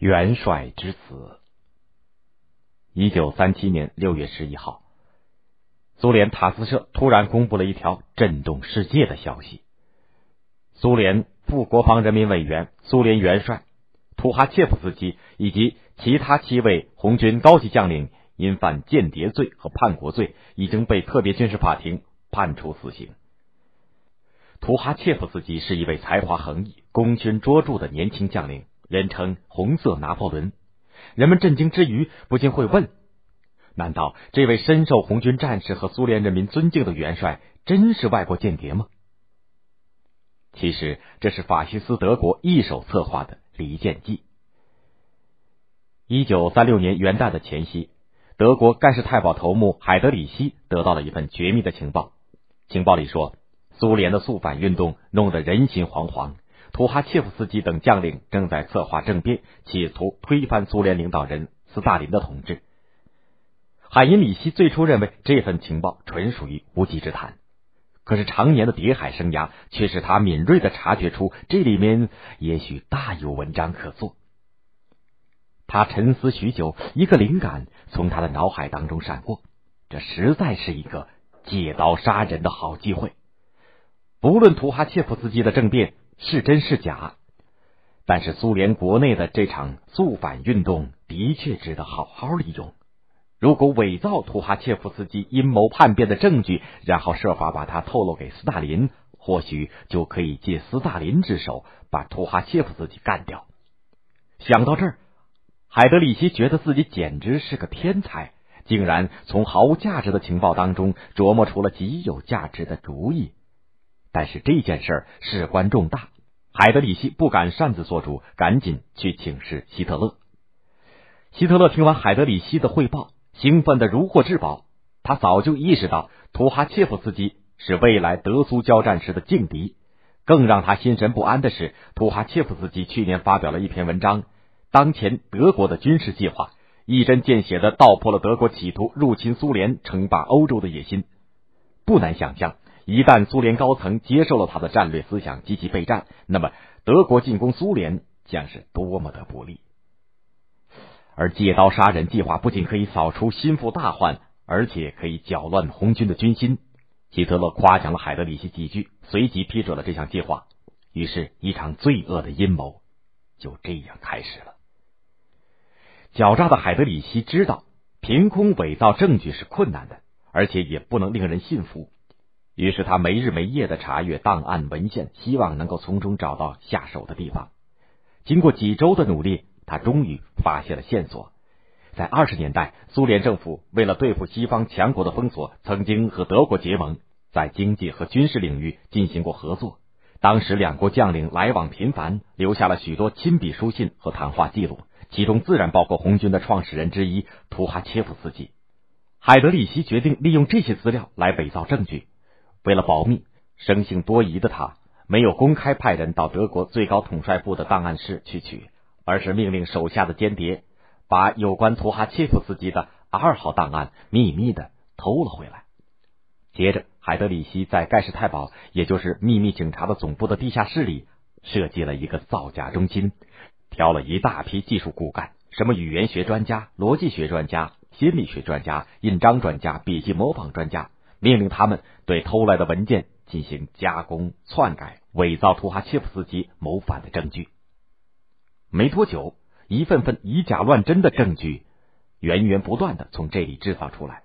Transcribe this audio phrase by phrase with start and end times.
[0.00, 1.36] 元帅之死。
[2.94, 4.80] 一九三七年六月十一号，
[5.98, 9.60] 苏联塔斯社突然公布了一条震动世界的消息：
[10.72, 13.64] 苏联副国防人民委员、苏联元帅
[14.16, 23.10] 图哈切夫斯基以及其他七位红军高级将领因犯间谍罪和叛国罪，已经被特别军事法庭判处死刑。
[24.60, 28.64] 图哈切夫斯基是一位才华横溢、功勋卓著的年轻将领。
[28.90, 30.52] 人称“红色拿破仑”，
[31.14, 32.90] 人们震惊之余，不禁会问：
[33.76, 38.88] 难道这位深受红军战士和苏联人民尊敬的元帅，真是外国间谍吗？
[40.54, 44.24] 其实，这是法西斯德国一手策划的离间计。
[46.08, 47.90] 一九三六年元旦的前夕，
[48.36, 52.10] 德国盖世太保头目海德里希得到了一份绝密的情报，
[52.66, 53.36] 情报里说，
[53.78, 56.34] 苏联的肃反运动弄得人心惶惶。
[56.72, 62.62] 图哈切夫斯基等将领正在策划政变，企图推翻苏联领导人斯大林的统治。
[63.88, 67.34] 海因里希最初认为这份情报纯属于无稽之谈，
[68.04, 72.08] 可是常年的谍海生涯却使他敏锐的察觉出这里面
[72.38, 74.14] 也许大有文章可做。
[75.66, 79.42] 他沉思许久，一个灵感从他的脑海当中闪过，
[79.88, 81.08] 这实在是一个
[81.44, 83.12] 借刀杀人的好机会。
[84.20, 85.94] 不论图哈切夫斯基的政变。
[86.22, 87.14] 是真是假？
[88.04, 92.74] 但是苏联国内的这场肃反运动的确值得好好利用。
[93.38, 103.46] 如果伪造图哈切夫斯基阴谋叛变的证据，然后设法把他透露给斯大林，或许就可以借斯大林之手把图哈切夫斯基干掉。
[104.40, 104.98] 想到这儿，
[105.68, 108.32] 海德里希觉得自己简直是个天才，
[108.66, 113.32] 竟然从毫无价值的情报当中琢磨出了极有价值的主意。
[114.12, 116.08] 但是这件事事关重大，
[116.52, 120.16] 海德里希不敢擅自做主，赶紧去请示希特勒。
[121.32, 124.64] 希特勒听完海德里希的汇报，兴奋的如获至宝。
[125.02, 129.76] 他早就意识到图哈切夫斯基是未来德苏交战时的劲敌。
[130.26, 134.24] 更让他心神不安的是，图哈切夫斯基去年发表了一篇文章，
[134.70, 136.50] 当前德国的军事计划，
[136.84, 141.04] 一针见血的道破了德国企图入侵苏联、称霸欧洲的野心。
[141.84, 142.56] 不难想象。
[142.84, 146.52] 一旦苏联高层接受了他的战略思想，积极备战，那么
[146.84, 149.60] 德国进攻苏联将是多么的不利。
[151.14, 156.58] 而借刀杀人计划不仅可以扫除心腹大患，而且可以搅乱红军的军心。
[157.10, 160.44] 希特勒夸奖了海德里希几句，随即批准了这项计划。
[160.92, 162.80] 于是，一场罪恶的阴谋
[163.38, 164.54] 就这样开始了。
[166.14, 167.64] 狡诈的海德里希知道，
[168.00, 170.00] 凭空伪造证据是困难的，
[170.32, 171.90] 而且也不能令人信服。
[172.60, 177.48] 于是他没日没夜的查阅档案文献，希望能够从中找到下手的地方。
[178.26, 181.32] 经过几周的努力，他终于发现了线索。
[181.94, 186.98] 在二十年代，苏联政府为了对付西方强国的封锁，曾经和德国结盟，
[187.32, 189.78] 在经济和军事领域进行过合作。
[190.20, 198.50] 当时两国将领来往频繁，留下了许多亲笔书信和谈话记录，其中自然包括红军的创始人之一图哈切夫斯基。
[199.18, 202.04] 海德里希决定利用这些资料来伪造证据。
[202.62, 203.24] 为了保密，
[203.56, 204.74] 生性多疑的他
[205.06, 208.68] 没有公开派人到德国最高统帅部的档案室去取，
[209.04, 210.62] 而是命令手下的间谍
[211.08, 215.64] 把有关图哈切夫斯基的二号档案秘密的偷了回来。
[216.52, 221.06] 接着，海德里希在盖世太保，也就是秘密警察的总部的地下室里
[221.42, 223.12] 设计了一个造假中心，
[223.70, 230.90] 挑了一大批技术骨干，什么语言学专家、逻辑学专家、心理学专家、印章专家、笔记模仿专家。
[231.20, 237.48] 命令他们对偷来的文件进行加工、篡改、伪造图哈切夫斯基谋反的证据。
[238.70, 239.34] 没多久，
[239.68, 241.62] 一份份以假乱真的证据
[242.18, 244.22] 源源不断的从这里制造出来。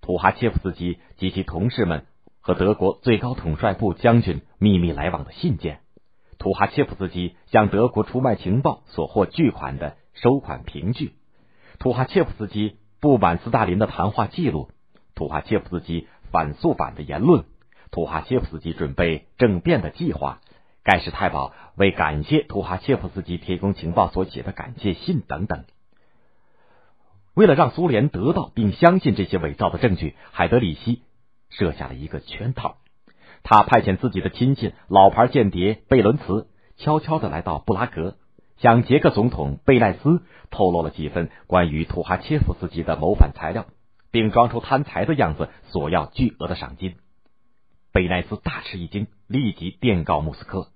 [0.00, 2.06] 图哈切夫斯基及其同事们
[2.40, 5.80] 和德国最高统帅部将军秘密来往的信件，
[6.38, 11.12] 图哈切夫斯基向德国出卖情报所获巨款的收款凭据，
[11.78, 14.70] 图哈切夫斯基不满斯大林的谈话记录。
[15.18, 17.44] 图哈切夫斯基反肃反的言论，
[17.90, 20.38] 图哈切夫斯基准备政变的计划，
[20.84, 25.64] 盖世太保为感谢图哈切夫斯基提供情报所写的感谢信等等。
[27.34, 31.02] 为了让苏联得到并相信这些伪造的证据，海德里希
[31.50, 32.76] 设下了一个圈套。
[33.42, 38.18] 他派遣自己的亲信、老牌间谍贝伦茨，悄悄的来到布拉格，
[38.58, 40.22] 向捷克总统贝奈斯
[40.52, 43.66] 透露了几份关于图哈切夫斯基的谋反材料。
[44.10, 46.96] 并装出贪财的样子，索要巨额的赏金。
[47.92, 50.68] 贝奈斯大吃一惊，立即电告莫斯科。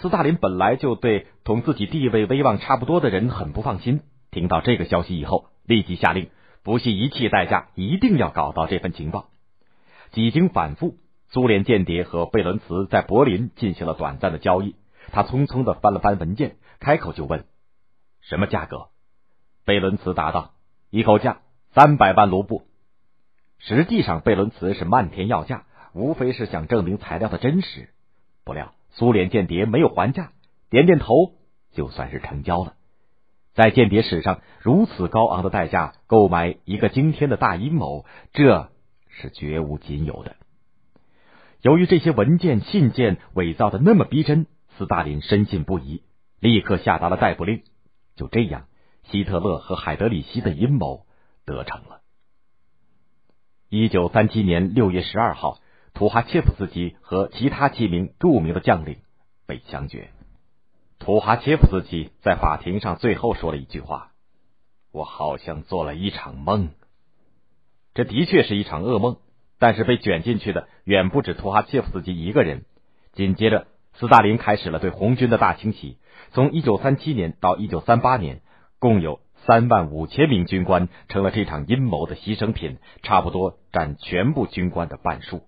[0.00, 6.30] 斯大林本来就对同自己地位威望差不多的人很不放心，听到这个消息以后，立即下令
[6.62, 9.30] 不惜一切代价，一定要搞到这份情报。
[10.10, 10.96] 几经反复，
[11.30, 14.76] 苏联间谍和贝伦茨在柏林进行了短暂的交易。
[15.10, 17.46] 他匆匆的翻了翻文件，开口就问
[18.20, 18.88] ：“什么价格？”
[19.64, 20.52] 贝伦茨答道
[20.90, 21.40] ：“一口价
[21.72, 22.67] 三百万卢布。”
[23.58, 27.90] 实际上，贝伦茨是漫天要价，无非是想证明材料的真实。
[28.44, 28.74] 不料。
[28.90, 30.32] 苏联间谍没有还价，
[30.70, 31.34] 点点头
[31.72, 32.74] 就算是成交了。
[33.54, 38.70] 在间谍史上，如此高昂的代价购买一个惊天的大阴谋，这
[39.08, 40.36] 是绝无仅有的。
[41.60, 44.46] 由于这些文件信件伪造的那么逼真，
[44.76, 46.02] 斯大林深信不疑，
[46.40, 47.62] 立刻下达了逮捕令。
[48.16, 48.66] 就这样，
[49.10, 51.06] 希特勒和海德里希的阴谋
[51.44, 52.00] 得逞了。
[53.68, 55.58] 一九三七年六月十二号。
[55.94, 58.98] 图哈切夫斯基和其他几名著名的将领
[59.48, 60.10] 被枪决。
[61.00, 64.12] 图哈切夫斯基在法庭上最后说了一句话
[64.92, 66.70] ：“我好像做了一场梦。”
[67.94, 69.16] 这的确是一场噩梦，
[69.58, 72.64] 但是被卷进去的远不止图哈切夫斯基一个人。
[73.12, 75.98] 紧接着，斯大林开始了对红军的大清洗。
[76.30, 78.40] 从一九三七年到一九三八年，
[78.78, 85.47] 共有三万五千名军官成了这场阴谋的牺牲品，差不多占全部军官的半数。